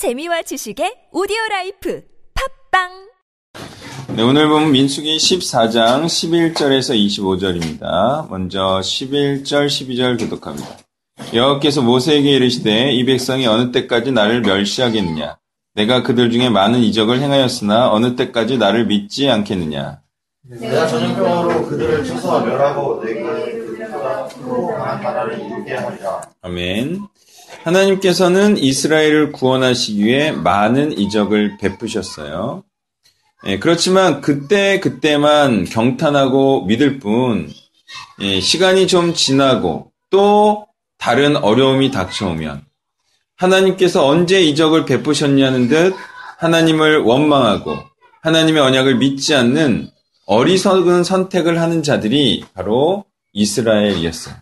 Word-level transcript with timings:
재미와 0.00 0.40
지식의 0.40 1.12
오디오 1.12 1.36
라이프 1.50 2.02
팟빵 2.70 4.16
네, 4.16 4.22
오늘 4.22 4.48
본문 4.48 4.72
민수기 4.72 5.14
14장 5.14 6.06
11절에서 6.06 6.96
25절입니다. 6.96 8.26
먼저 8.30 8.80
11절, 8.82 9.66
12절 9.66 10.18
교독합니다. 10.18 10.78
여호와께서 11.34 11.82
모세에게 11.82 12.30
이르시되 12.30 12.92
이 12.92 13.04
백성이 13.04 13.46
어느 13.46 13.72
때까지 13.72 14.12
나를 14.12 14.40
멸시하겠느냐? 14.40 15.36
내가 15.74 16.02
그들 16.02 16.30
중에 16.30 16.48
많은 16.48 16.78
이적을 16.78 17.20
행하였으나 17.20 17.92
어느 17.92 18.16
때까지 18.16 18.56
나를 18.56 18.86
믿지 18.86 19.28
않겠느냐? 19.28 20.00
내가 20.44 20.86
전염병으로 20.86 21.66
그들을 21.66 22.04
쳐서 22.06 22.40
멸하고 22.40 23.04
네게 23.04 23.20
그들보다 23.20 24.28
크고 24.28 24.68
강한 24.68 25.02
나라를 25.02 25.38
이루게 25.38 25.74
하리라. 25.74 26.22
아멘. 26.40 27.00
하나님께서는 27.62 28.56
이스라엘을 28.56 29.32
구원하시기 29.32 30.04
위해 30.04 30.32
많은 30.32 30.98
이적을 30.98 31.58
베푸셨어요. 31.58 32.64
예, 33.46 33.58
그렇지만 33.58 34.20
그때 34.20 34.80
그때만 34.80 35.64
경탄하고 35.64 36.66
믿을 36.66 36.98
뿐 36.98 37.50
예, 38.20 38.40
시간이 38.40 38.86
좀 38.86 39.14
지나고 39.14 39.92
또 40.10 40.66
다른 40.98 41.36
어려움이 41.36 41.90
닥쳐오면 41.90 42.64
하나님께서 43.36 44.06
언제 44.06 44.42
이적을 44.42 44.84
베푸셨냐는 44.84 45.68
듯 45.68 45.94
하나님을 46.38 46.98
원망하고 46.98 47.78
하나님의 48.22 48.60
언약을 48.60 48.96
믿지 48.96 49.34
않는 49.34 49.90
어리석은 50.26 51.04
선택을 51.04 51.60
하는 51.60 51.82
자들이 51.82 52.44
바로 52.54 53.04
이스라엘이었어요. 53.32 54.34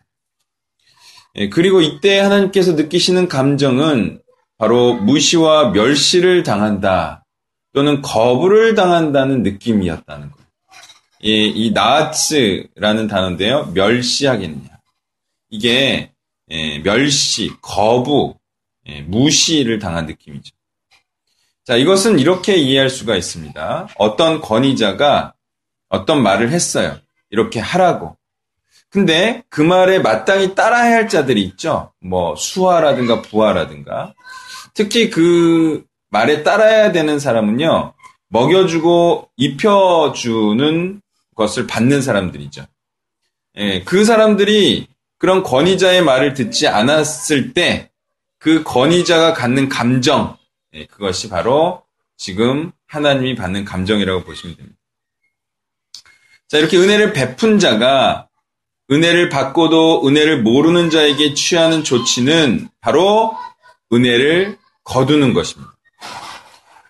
예, 1.39 1.49
그리고 1.49 1.81
이때 1.81 2.19
하나님께서 2.19 2.73
느끼시는 2.73 3.29
감정은 3.29 4.21
바로 4.59 4.95
무시와 4.95 5.71
멸시를 5.71 6.43
당한다 6.43 7.25
또는 7.73 8.03
거부를 8.03 8.75
당한다는 8.75 9.45
느낌이었다는 9.45 10.33
거예요. 10.33 10.49
예, 11.25 11.47
이 11.47 11.71
나츠라는 11.71 13.07
단어인데요. 13.09 13.71
멸시하겠느냐. 13.73 14.69
이게 15.51 16.13
예, 16.51 16.79
멸시, 16.81 17.51
거부, 17.63 18.35
예, 18.89 19.03
무시를 19.03 19.79
당한 19.79 20.07
느낌이죠. 20.07 20.55
자, 21.65 21.77
이것은 21.77 22.19
이렇게 22.19 22.57
이해할 22.57 22.91
수가 22.91 23.15
있습니다. 23.15 23.89
어떤 23.97 24.41
권위자가 24.41 25.35
어떤 25.89 26.23
말을 26.23 26.51
했어요. 26.51 26.99
이렇게 27.31 27.61
하라고. 27.61 28.18
근데 28.91 29.43
그 29.51 29.61
말에 29.61 29.99
마땅히 29.99 30.55
따라야 30.55 30.95
할 30.95 31.09
자들이 31.09 31.43
있죠. 31.45 31.93
뭐 32.01 32.35
수하라든가 32.37 33.23
부하라든가. 33.23 34.15
특히 34.75 35.11
그 35.11 35.85
말에 36.11 36.43
따라야 36.43 36.93
되는 36.93 37.19
사람은요. 37.19 37.95
먹여주고 38.29 39.31
입혀주는 39.37 41.03
것을 41.35 41.67
받는 41.67 42.03
사람들이죠. 42.03 42.65
예, 43.57 43.83
그 43.85 44.05
사람들이 44.05 44.89
그런 45.19 45.43
권위자의 45.43 46.03
말을 46.03 46.35
듣지 46.35 46.69
않았을 46.69 47.53
때 47.53 47.89
그 48.39 48.63
권위자가 48.63 49.33
갖는 49.33 49.69
감정, 49.69 50.37
예, 50.75 50.87
그것이 50.87 51.29
바로 51.29 51.83
지금 52.17 52.73
하나님이 52.87 53.35
받는 53.35 53.65
감정이라고 53.65 54.25
보시면 54.25 54.57
됩니다. 54.57 54.79
자, 56.47 56.59
이렇게 56.59 56.79
은혜를 56.79 57.13
베푼 57.13 57.59
자가 57.59 58.28
은혜를 58.91 59.29
받고도 59.29 60.07
은혜를 60.07 60.43
모르는 60.43 60.91
자에게 60.91 61.35
취하는 61.35 61.85
조치는 61.85 62.69
바로 62.81 63.37
은혜를 63.93 64.59
거두는 64.85 65.35
것입니다. 65.35 65.73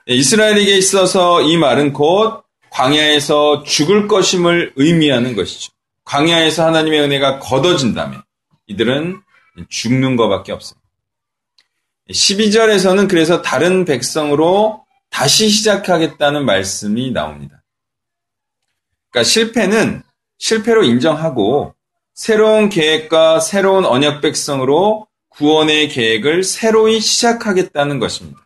예, 0.09 0.15
이스라엘에게 0.15 0.77
있어서 0.79 1.43
이 1.43 1.57
말은 1.57 1.93
곧 1.93 2.43
광야에서 2.71 3.65
죽을 3.65 4.07
것임을 4.07 4.73
의미하는 4.77 5.35
것이죠. 5.35 5.73
광야에서 6.05 6.67
하나님의 6.67 7.01
은혜가 7.01 7.41
걷어진다면 7.41 8.23
이들은 8.69 9.21
죽는 9.69 10.17
것밖에 10.17 10.53
없습니다. 10.53 10.87
12절에서는 12.11 13.09
그래서 13.09 13.43
다른 13.43 13.85
백성으로 13.85 14.85
다시 15.11 15.49
시작하겠다는 15.49 16.45
말씀이 16.45 17.11
나옵니다. 17.11 17.63
그러니까 19.11 19.29
실패는 19.29 20.03
실패로 20.39 20.85
인정하고 20.85 21.75
새로운 22.19 22.69
계획과 22.69 23.39
새로운 23.39 23.85
언약 23.85 24.21
백성으로 24.21 25.07
구원의 25.29 25.89
계획을 25.89 26.43
새로이 26.43 26.99
시작하겠다는 26.99 28.01
것입니다. 28.01 28.41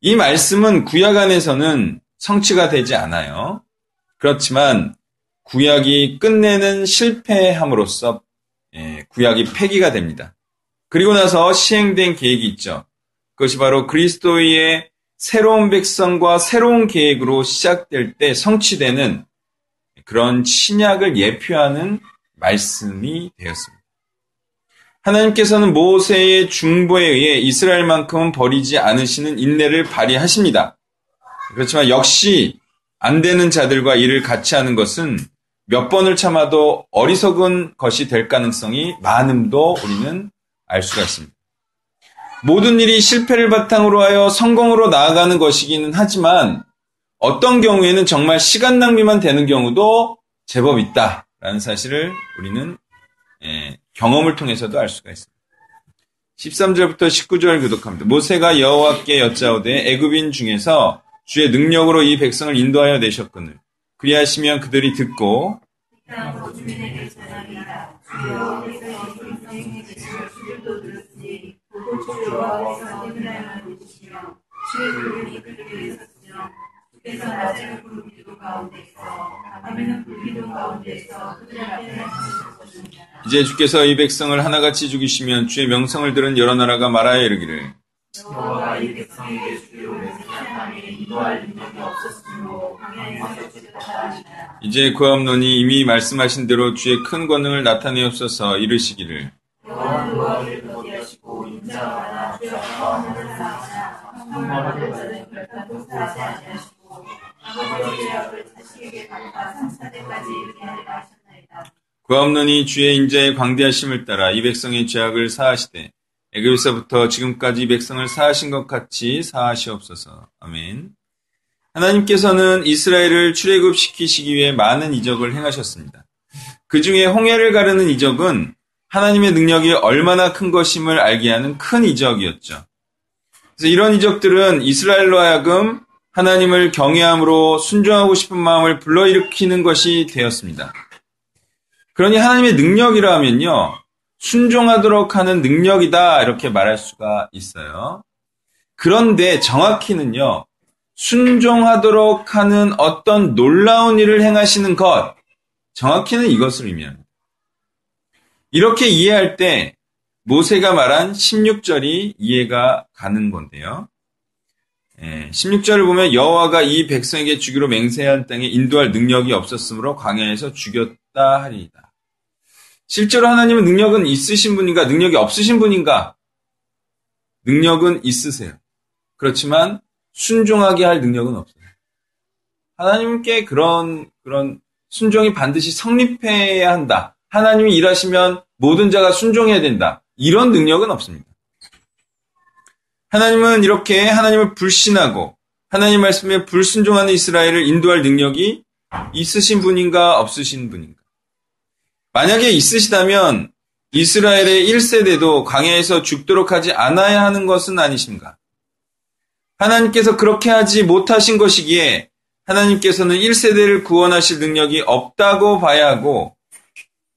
이 0.00 0.16
말씀은 0.16 0.84
구약 0.84 1.16
안에서는 1.16 2.00
성취가 2.18 2.68
되지 2.68 2.96
않아요. 2.96 3.62
그렇지만 4.18 4.96
구약이 5.44 6.18
끝내는 6.18 6.84
실패함으로써 6.84 8.22
예, 8.74 9.06
구약이 9.10 9.52
폐기가 9.54 9.92
됩니다. 9.92 10.34
그리고 10.88 11.14
나서 11.14 11.52
시행된 11.52 12.16
계획이 12.16 12.44
있죠. 12.48 12.84
그것이 13.36 13.56
바로 13.56 13.86
그리스도의 13.86 14.90
새로운 15.16 15.70
백성과 15.70 16.38
새로운 16.38 16.88
계획으로 16.88 17.44
시작될 17.44 18.14
때 18.14 18.34
성취되는 18.34 19.26
그런 20.04 20.42
신약을 20.42 21.16
예표하는 21.16 22.00
말씀이 22.42 23.30
되었습니다. 23.38 23.82
하나님께서는 25.02 25.72
모세의 25.72 26.50
중보에 26.50 27.06
의해 27.06 27.38
이스라엘만큼은 27.38 28.32
버리지 28.32 28.78
않으시는 28.78 29.38
인내를 29.38 29.84
발휘하십니다. 29.84 30.76
그렇지만 31.54 31.88
역시 31.88 32.58
안 32.98 33.20
되는 33.20 33.50
자들과 33.50 33.96
일을 33.96 34.22
같이 34.22 34.54
하는 34.54 34.74
것은 34.74 35.18
몇 35.66 35.88
번을 35.88 36.16
참아도 36.16 36.86
어리석은 36.90 37.74
것이 37.76 38.08
될 38.08 38.28
가능성이 38.28 38.94
많음도 39.00 39.76
우리는 39.82 40.30
알 40.66 40.82
수가 40.82 41.02
있습니다. 41.02 41.34
모든 42.44 42.80
일이 42.80 43.00
실패를 43.00 43.50
바탕으로 43.50 44.02
하여 44.02 44.28
성공으로 44.28 44.88
나아가는 44.88 45.38
것이기는 45.38 45.92
하지만 45.94 46.64
어떤 47.18 47.60
경우에는 47.60 48.04
정말 48.04 48.40
시간 48.40 48.78
낭비만 48.78 49.20
되는 49.20 49.46
경우도 49.46 50.18
제법 50.46 50.80
있다 50.80 51.26
라는 51.42 51.58
사실을 51.58 52.12
우리는 52.38 52.78
예, 53.44 53.76
경험을 53.94 54.36
통해서도 54.36 54.78
알 54.78 54.88
수가 54.88 55.10
있습니다. 55.10 55.32
13절부터 56.38 57.08
19절 57.08 57.60
교독합니다. 57.60 58.06
모세가 58.06 58.60
여호와께 58.60 59.18
여짜오되 59.18 59.90
애굽인 59.90 60.30
중에서 60.30 61.02
주의 61.24 61.50
능력으로 61.50 62.04
이 62.04 62.16
백성을 62.16 62.56
인도하여 62.56 62.98
내셨거늘 62.98 63.58
그리하시면 63.98 64.60
그들이 64.60 64.94
듣고 64.94 65.60
이제 83.26 83.44
주께서 83.44 83.84
이 83.84 83.96
백성을 83.96 84.44
하나같이 84.44 84.88
죽이시면 84.88 85.48
주의 85.48 85.66
명성을 85.66 86.12
들은 86.14 86.38
여러 86.38 86.54
나라가 86.54 86.88
말하여 86.88 87.22
이르기를. 87.22 87.74
이. 94.60 94.62
이제 94.62 94.92
구함론이 94.92 95.60
이미 95.60 95.84
말씀하신 95.84 96.46
대로 96.46 96.74
주의 96.74 97.02
큰 97.04 97.26
권능을 97.26 97.62
나타내옵소서 97.62 98.58
이르시기를 98.58 99.32
여호와는 109.12 109.32
노아를 109.32 109.92
거기하시고 109.92 110.62
인자와나 110.62 110.72
죄악과 110.72 110.72
하늘을 110.72 110.72
쌓으시나 110.72 110.72
성공하는 110.72 110.72
자는 110.72 110.72
결단도 110.72 110.72
하지 110.72 110.72
아니하시고 110.72 110.72
아버지의 110.72 110.72
죄악을 110.72 110.72
자식에게 110.72 110.72
갚아 110.72 110.72
3사대까지 110.72 110.72
이르게 110.72 110.72
하리라 110.72 110.96
하셨나이다. 110.96 111.72
구함론이 112.02 112.66
주의 112.66 112.96
인자의 112.96 113.34
광대하심을 113.34 114.04
따라 114.04 114.30
이 114.30 114.42
백성의 114.42 114.86
죄악을 114.86 115.28
사하시되 115.28 115.92
애굽에서부터 116.32 117.08
지금까지 117.08 117.62
이 117.62 117.68
백성을 117.68 118.06
사하신 118.08 118.50
것 118.50 118.66
같이 118.66 119.22
사하시옵소서. 119.22 120.28
아멘. 120.40 120.90
하나님께서는 121.74 122.66
이스라엘을 122.66 123.34
출애굽시키시기 123.34 124.34
위해 124.34 124.52
많은 124.52 124.94
이적을 124.94 125.34
행하셨습니다. 125.34 126.04
그 126.66 126.80
중에 126.80 127.06
홍해를 127.06 127.52
가르는 127.52 127.88
이적은 127.90 128.54
하나님의 128.88 129.32
능력이 129.32 129.72
얼마나 129.72 130.32
큰 130.32 130.50
것임을 130.50 130.98
알게 131.00 131.30
하는 131.30 131.56
큰 131.58 131.84
이적이었죠. 131.84 132.64
그래서 133.56 133.68
이런 133.68 133.94
이적들은 133.94 134.62
이스라엘로 134.62 135.18
하여금 135.18 135.80
하나님을 136.12 136.72
경외함으로 136.72 137.58
순종하고 137.58 138.14
싶은 138.14 138.36
마음을 138.36 138.78
불러일으키는 138.78 139.62
것이 139.62 140.06
되었습니다. 140.10 140.72
그러니 141.94 142.16
하나님의 142.16 142.54
능력이라 142.54 143.14
하면요. 143.14 143.78
순종하도록 144.18 145.16
하는 145.16 145.42
능력이다 145.42 146.22
이렇게 146.22 146.48
말할 146.48 146.78
수가 146.78 147.28
있어요. 147.32 148.02
그런데 148.76 149.40
정확히는요, 149.40 150.46
순종하도록 150.94 152.34
하는 152.34 152.78
어떤 152.78 153.34
놀라운 153.34 153.98
일을 153.98 154.22
행하시는 154.22 154.76
것, 154.76 155.14
정확히는 155.74 156.28
이것을 156.28 156.66
의미합니다. 156.66 157.04
이렇게 158.50 158.86
이해할 158.88 159.36
때 159.36 159.74
모세가 160.24 160.74
말한 160.74 161.12
16절이 161.12 162.14
이해가 162.18 162.86
가는 162.92 163.30
건데요. 163.30 163.88
16절을 165.02 165.80
예, 165.80 165.82
보면 165.82 166.14
여호와가 166.14 166.62
이 166.62 166.86
백성에게 166.86 167.38
주기로 167.38 167.66
맹세한 167.68 168.26
땅에 168.26 168.46
인도할 168.46 168.92
능력이 168.92 169.32
없었으므로 169.32 169.96
광야에서 169.96 170.52
죽였다 170.52 171.42
하리이다. 171.42 171.92
실제로 172.86 173.26
하나님은 173.26 173.64
능력은 173.64 174.06
있으신 174.06 174.54
분인가 174.54 174.86
능력이 174.86 175.16
없으신 175.16 175.58
분인가? 175.58 176.14
능력은 177.44 178.04
있으세요. 178.04 178.52
그렇지만 179.16 179.80
순종하게 180.12 180.84
할 180.84 181.00
능력은 181.00 181.34
없어요. 181.34 181.62
하나님께 182.76 183.44
그런 183.44 184.10
그런 184.22 184.60
순종이 184.88 185.32
반드시 185.32 185.72
성립해야 185.72 186.70
한다. 186.70 187.16
하나님이 187.28 187.74
일하시면 187.74 188.42
모든 188.56 188.90
자가 188.90 189.10
순종해야 189.10 189.60
된다. 189.60 190.02
이런 190.16 190.52
능력은 190.52 190.90
없습니다. 190.90 191.31
하나님은 193.12 193.62
이렇게 193.62 194.08
하나님을 194.08 194.54
불신하고 194.54 195.36
하나님 195.68 196.00
말씀에 196.00 196.46
불순종하는 196.46 197.12
이스라엘을 197.12 197.66
인도할 197.66 198.00
능력이 198.00 198.62
있으신 199.12 199.60
분인가 199.60 200.18
없으신 200.18 200.70
분인가? 200.70 200.98
만약에 202.14 202.50
있으시다면 202.50 203.52
이스라엘의 203.92 204.66
1세대도 204.66 205.44
광야에서 205.44 206.00
죽도록 206.00 206.52
하지 206.52 206.72
않아야 206.72 207.22
하는 207.22 207.44
것은 207.44 207.78
아니신가? 207.78 208.38
하나님께서 209.58 210.16
그렇게 210.16 210.48
하지 210.48 210.82
못하신 210.82 211.36
것이기에 211.36 212.08
하나님께서는 212.46 213.16
1세대를 213.16 213.84
구원하실 213.84 214.38
능력이 214.38 214.84
없다고 214.86 215.60
봐야 215.60 215.88
하고 215.88 216.34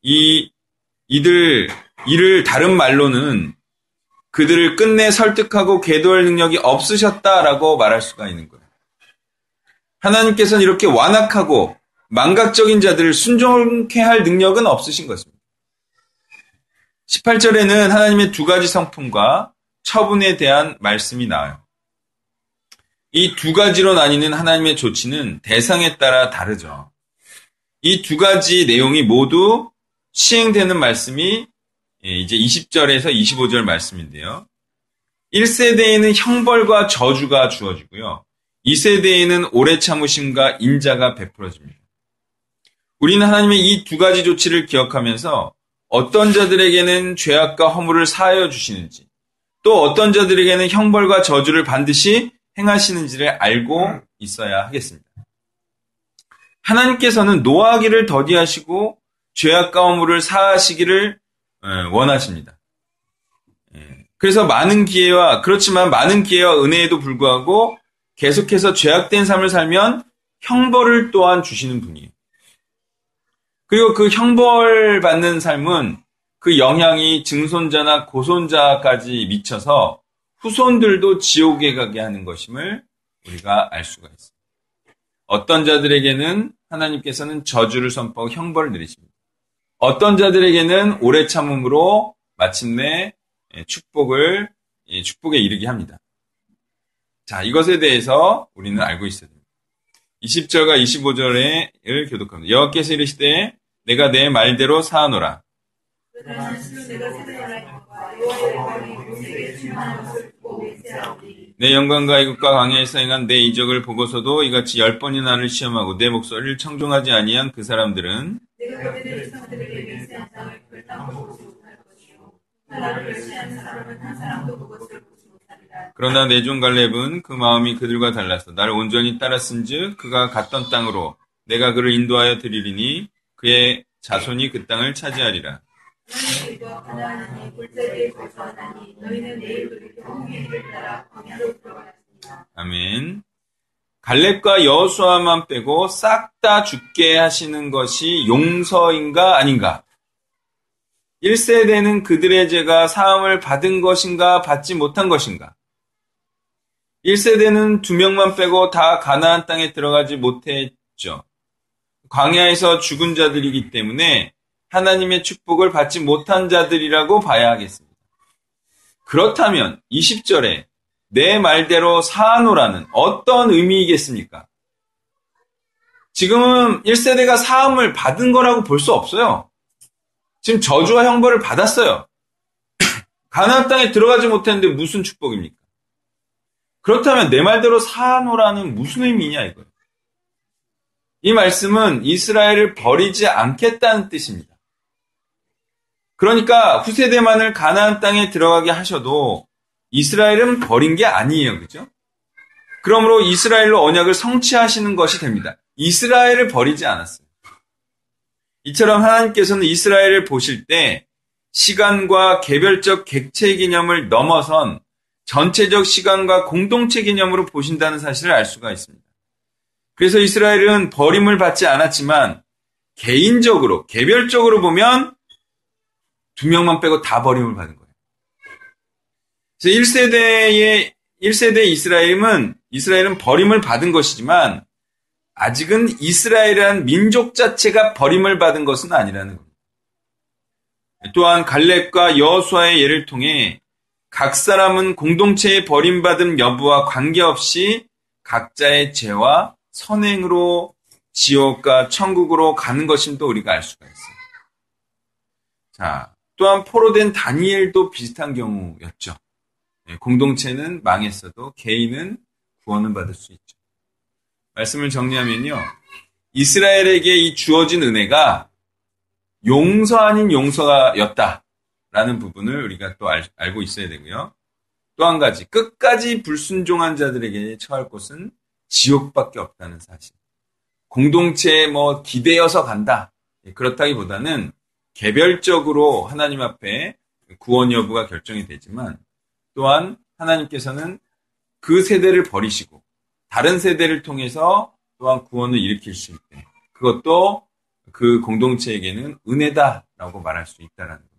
이 0.02 0.52
이들 1.08 1.70
이를 2.06 2.44
다른 2.44 2.76
말로는 2.76 3.56
그들을 4.36 4.76
끝내 4.76 5.12
설득하고 5.12 5.80
계도할 5.80 6.26
능력이 6.26 6.58
없으셨다라고 6.58 7.78
말할 7.78 8.02
수가 8.02 8.28
있는 8.28 8.50
거예요. 8.50 8.66
하나님께서는 10.02 10.62
이렇게 10.62 10.88
완악하고 10.88 11.78
망각적인 12.10 12.82
자들을 12.82 13.14
순종케 13.14 14.02
할 14.02 14.24
능력은 14.24 14.68
없으신 14.68 15.08
것입니다. 15.08 15.42
18절에는 17.08 17.88
하나님의 17.88 18.34
두 18.34 18.44
가지 18.44 18.68
성품과 18.68 19.54
처분에 19.84 20.36
대한 20.36 20.76
말씀이 20.82 21.28
나와요. 21.28 21.64
이 23.14 23.36
두 23.38 23.54
가지로 23.54 23.94
나뉘는 23.94 24.34
하나님의 24.34 24.76
조치는 24.76 25.40
대상에 25.44 25.96
따라 25.98 26.30
다르죠. 26.30 26.92
이 27.82 28.02
두 28.02 28.18
가지 28.18 28.66
내용이 28.66 29.04
모두 29.04 29.72
시행되는 30.12 30.78
말씀이 30.78 31.48
예, 31.48 31.55
이제 32.14 32.38
20절에서 32.38 33.06
25절 33.06 33.64
말씀인데요. 33.64 34.48
1세대에는 35.34 36.14
형벌과 36.16 36.88
저주가 36.88 37.50
주어지고요. 37.50 38.24
2세대에는 38.66 39.50
오래 39.54 39.80
참으심과 39.80 40.58
인자가 40.60 41.16
베풀어집니다. 41.16 41.78
우리는 43.00 43.26
하나님의 43.26 43.60
이 43.60 43.84
두 43.84 43.98
가지 43.98 44.24
조치를 44.24 44.68
기억하면서 44.68 45.54
어떤 45.90 46.32
자들에게는 46.32 47.16
죄악과 47.16 47.70
허물을 47.70 48.06
사하여 48.06 48.50
주시는지, 48.50 49.08
또 49.64 49.82
어떤 49.82 50.14
자들에게는 50.14 50.70
형벌과 50.70 51.22
저주를 51.22 51.64
반드시 51.64 52.32
행하시는지를 52.58 53.30
알고 53.30 54.02
있어야 54.20 54.68
하겠습니다. 54.68 55.08
하나님께서는 56.62 57.44
노하기를 57.44 58.06
더디하시고 58.06 58.98
죄악과 59.34 59.82
허물을 59.82 60.22
사하시기를 60.22 61.20
예, 61.20 61.25
원하십니다. 61.92 62.58
예, 63.76 64.08
그래서 64.18 64.46
많은 64.46 64.86
기회와 64.86 65.42
그렇지만 65.42 65.90
많은 65.90 66.24
기회와 66.24 66.64
은혜에도 66.64 67.00
불구하고 67.00 67.78
계속해서 68.16 68.74
죄악된 68.74 69.26
삶을 69.26 69.50
살면 69.50 70.04
형벌을 70.42 71.12
또한 71.12 71.44
주시는 71.44 71.82
분이에요. 71.82 72.10
그리고 73.68 73.94
그 73.94 74.10
형벌 74.10 75.02
받는 75.02 75.40
삶은 75.40 75.98
그 76.40 76.60
영향이 76.60 77.24
증손자나 77.24 78.06
고손자까지 78.06 79.26
미쳐서 79.28 80.02
후손들도 80.38 81.18
지옥에 81.18 81.74
가게 81.74 82.00
하는 82.00 82.24
것임을 82.24 82.84
우리가 83.28 83.70
알 83.72 83.84
수가 83.84 84.08
있습니다. 84.08 84.36
어떤 85.26 85.66
자들에게는 85.66 86.54
하나님께서는 86.70 87.46
저주를 87.46 87.90
선포하고 87.90 88.32
형벌을 88.32 88.72
내리십니다. 88.72 89.15
어떤 89.78 90.18
자들에게는 90.18 91.00
오래 91.02 91.28
참음으로 91.28 92.16
마침내 92.38 93.14
예, 93.56 93.64
축복을 93.66 94.50
예, 94.88 95.02
축복에 95.02 95.38
이르게 95.38 95.68
합니다. 95.68 95.98
자, 97.26 97.42
이것에 97.44 97.80
대해서 97.80 98.48
우리는 98.54 98.82
알고 98.82 99.06
있어야 99.06 99.30
됩니다. 99.30 99.46
20절과 100.24 100.82
25절을 100.82 102.10
교독합니다. 102.10 102.52
여호와께서 102.52 102.94
이르시되 102.94 103.56
내가 103.86 104.12
내 104.12 104.30
말대로 104.30 104.82
사하노라. 104.82 105.42
내 111.58 111.74
영광과 111.74 112.20
이국과 112.20 112.52
광야에서 112.52 113.00
행한 113.00 113.28
내 113.28 113.36
이적을 113.38 113.82
보고서도 113.82 114.44
이같이 114.44 114.80
열 114.80 115.00
번이나 115.00 115.32
나를 115.32 115.50
시험하고 115.50 115.98
내 115.98 116.10
목소리를 116.10 116.58
청종하지 116.58 117.12
아니한 117.12 117.52
그 117.52 117.64
사람들은 117.64 118.40
그러나 125.96 126.26
내종 126.26 126.60
갈렙은 126.60 127.22
그 127.22 127.34
마음이 127.34 127.76
그들과 127.76 128.12
달라서 128.12 128.52
나를 128.52 128.74
온전히 128.74 129.18
따랐은즉 129.18 129.98
그가 129.98 130.30
갔던 130.30 130.70
땅으로 130.70 131.18
내가 131.46 131.74
그를 131.74 131.94
인도하여 131.94 132.40
드리리니 132.40 133.10
그의 133.36 133.86
자손이 134.02 134.50
그 134.50 134.66
땅을 134.66 134.94
차지하리라. 134.94 135.62
아멘. 142.56 143.24
갈렙과 144.06 144.64
여수아만 144.66 145.48
빼고 145.48 145.88
싹 145.88 146.36
다 146.46 146.64
죽게 146.64 147.18
하시는 147.18 147.72
것이 147.72 148.28
용서인가 148.28 149.38
아닌가? 149.38 149.84
1세대는 151.24 152.04
그들의 152.04 152.50
죄가 152.50 152.88
사함을 152.88 153.40
받은 153.40 153.82
것인가 153.82 154.44
받지 154.44 154.76
못한 154.76 155.10
것인가? 155.10 155.56
1세대는 157.04 157.82
두 157.82 157.96
명만 157.96 158.36
빼고 158.36 158.70
다 158.70 159.00
가나안 159.00 159.48
땅에 159.48 159.74
들어가지 159.74 160.18
못했죠. 160.18 161.24
광야에서 162.10 162.80
죽은 162.80 163.16
자들이기 163.16 163.72
때문에 163.72 164.34
하나님의 164.70 165.24
축복을 165.24 165.72
받지 165.72 166.00
못한 166.00 166.48
자들이라고 166.48 167.22
봐야 167.22 167.50
하겠습니다. 167.50 167.96
그렇다면 169.06 169.82
20절에 169.92 170.68
내 171.16 171.40
말대로 171.40 172.02
사노라는 172.02 172.88
어떤 172.92 173.50
의미이겠습니까? 173.50 174.48
지금은 176.12 176.84
1세대가 176.84 177.38
사함을 177.38 177.94
받은 177.94 178.34
거라고 178.34 178.64
볼 178.66 178.80
수 178.80 178.94
없어요. 178.94 179.50
지금 180.42 180.60
저주와 180.60 181.06
형벌을 181.06 181.40
받았어요. 181.40 182.06
가나안 183.32 183.70
땅에 183.70 183.92
들어가지 183.92 184.28
못했는데 184.28 184.76
무슨 184.76 185.04
축복입니까? 185.04 185.56
그렇다면 186.82 187.30
내 187.30 187.42
말대로 187.42 187.80
사노라는 187.80 188.76
무슨 188.76 189.04
의미냐 189.04 189.42
이거예요. 189.46 189.70
이 191.22 191.32
말씀은 191.32 192.04
이스라엘을 192.04 192.76
버리지 192.76 193.28
않겠다는 193.28 194.10
뜻입니다. 194.10 194.54
그러니까 196.18 196.80
후세대만을 196.80 197.54
가나안 197.54 198.02
땅에 198.02 198.30
들어가게 198.30 198.70
하셔도 198.72 199.48
이스라엘은 199.96 200.60
버린 200.60 200.98
게 200.98 201.06
아니에요. 201.06 201.62
그죠? 201.62 201.88
그러므로 202.84 203.22
이스라엘로 203.22 203.82
언약을 203.82 204.14
성취하시는 204.14 204.96
것이 204.98 205.20
됩니다. 205.20 205.56
이스라엘을 205.78 206.50
버리지 206.50 206.86
않았어요. 206.86 207.26
이처럼 208.66 209.02
하나님께서는 209.02 209.64
이스라엘을 209.64 210.26
보실 210.26 210.66
때 210.66 211.08
시간과 211.54 212.42
개별적 212.42 213.06
객체 213.06 213.56
개념을 213.56 214.10
넘어선 214.10 214.82
전체적 215.24 215.86
시간과 215.86 216.46
공동체 216.46 217.02
개념으로 217.02 217.46
보신다는 217.46 217.98
사실을 218.00 218.34
알 218.34 218.46
수가 218.46 218.74
있습니다. 218.74 219.04
그래서 219.96 220.20
이스라엘은 220.20 220.90
버림을 220.90 221.38
받지 221.38 221.68
않았지만 221.68 222.44
개인적으로, 222.96 223.86
개별적으로 223.86 224.60
보면 224.60 225.16
두 226.36 226.50
명만 226.50 226.82
빼고 226.82 227.02
다 227.02 227.24
버림을 227.24 227.56
받은 227.56 227.76
거예요. 227.78 227.85
그래서 229.62 229.80
1세대의 229.80 230.94
1세대 231.22 231.66
이스라엘은 231.66 232.56
이스라엘은 232.72 233.18
버림을 233.18 233.62
받은 233.62 233.92
것이지만 233.92 234.66
아직은 235.34 235.98
이스라엘이라는 236.00 236.86
민족 236.86 237.36
자체가 237.36 237.94
버림을 237.94 238.40
받은 238.40 238.66
것은 238.66 238.94
아니라는 238.94 239.38
겁니다. 239.38 239.56
또한 241.14 241.46
갈렙과 241.46 242.18
여호수아의 242.18 242.82
예를 242.82 243.06
통해 243.06 243.62
각 244.10 244.36
사람은 244.36 244.96
공동체의 244.96 245.66
버림받음 245.66 246.40
여부와 246.40 246.86
관계없이 246.86 247.88
각자의 248.24 248.94
죄와 248.94 249.56
선행으로 249.72 250.74
지옥과 251.12 251.90
천국으로 251.90 252.56
가는 252.56 252.88
것임도 252.88 253.28
우리가 253.28 253.52
알 253.52 253.62
수가 253.62 253.86
있어요. 253.86 254.16
자, 255.74 256.14
또한 256.38 256.64
포로된 256.64 257.14
다니엘도 257.14 257.90
비슷한 257.90 258.34
경우였죠. 258.34 259.16
예, 259.90 259.98
공동체는 259.98 260.82
망했어도 260.84 261.54
개인은 261.56 262.18
구원을 262.64 262.94
받을 262.94 263.14
수 263.14 263.32
있죠. 263.34 263.58
말씀을 264.56 264.90
정리하면요. 264.90 265.60
이스라엘에게 266.34 267.16
이 267.16 267.36
주어진 267.36 267.84
은혜가 267.84 268.50
용서 269.46 269.98
아닌 269.98 270.32
용서였다라는 270.32 272.20
부분을 272.20 272.64
우리가 272.64 272.98
또 272.98 273.08
알, 273.10 273.26
알고 273.36 273.62
있어야 273.62 273.88
되고요. 273.90 274.34
또 274.98 275.06
한 275.06 275.20
가지, 275.20 275.46
끝까지 275.46 276.24
불순종한 276.24 276.96
자들에게 276.96 277.58
처할 277.58 277.90
곳은 277.90 278.32
지옥밖에 278.70 279.40
없다는 279.40 279.80
사실. 279.80 280.16
공동체에 280.88 281.68
뭐 281.68 282.02
기대어서 282.02 282.64
간다. 282.64 283.12
예, 283.46 283.54
그렇다기보다는 283.54 284.52
개별적으로 284.94 286.06
하나님 286.06 286.42
앞에 286.42 286.96
구원 287.40 287.72
여부가 287.72 288.08
결정이 288.08 288.48
되지만 288.48 288.98
또한 289.56 289.98
하나님께서는 290.18 291.00
그 291.60 291.82
세대를 291.82 292.24
버리시고 292.24 292.84
다른 293.30 293.60
세대를 293.60 294.04
통해서 294.04 294.76
또한 295.00 295.24
구원을 295.24 295.58
일으킬 295.58 295.96
수 295.96 296.12
있대. 296.12 296.46
그것도 296.74 297.48
그 297.92 298.22
공동체에게는 298.22 299.18
은혜다라고 299.28 300.22
말할 300.22 300.46
수 300.46 300.62
있다라는 300.62 301.02
거. 301.02 301.15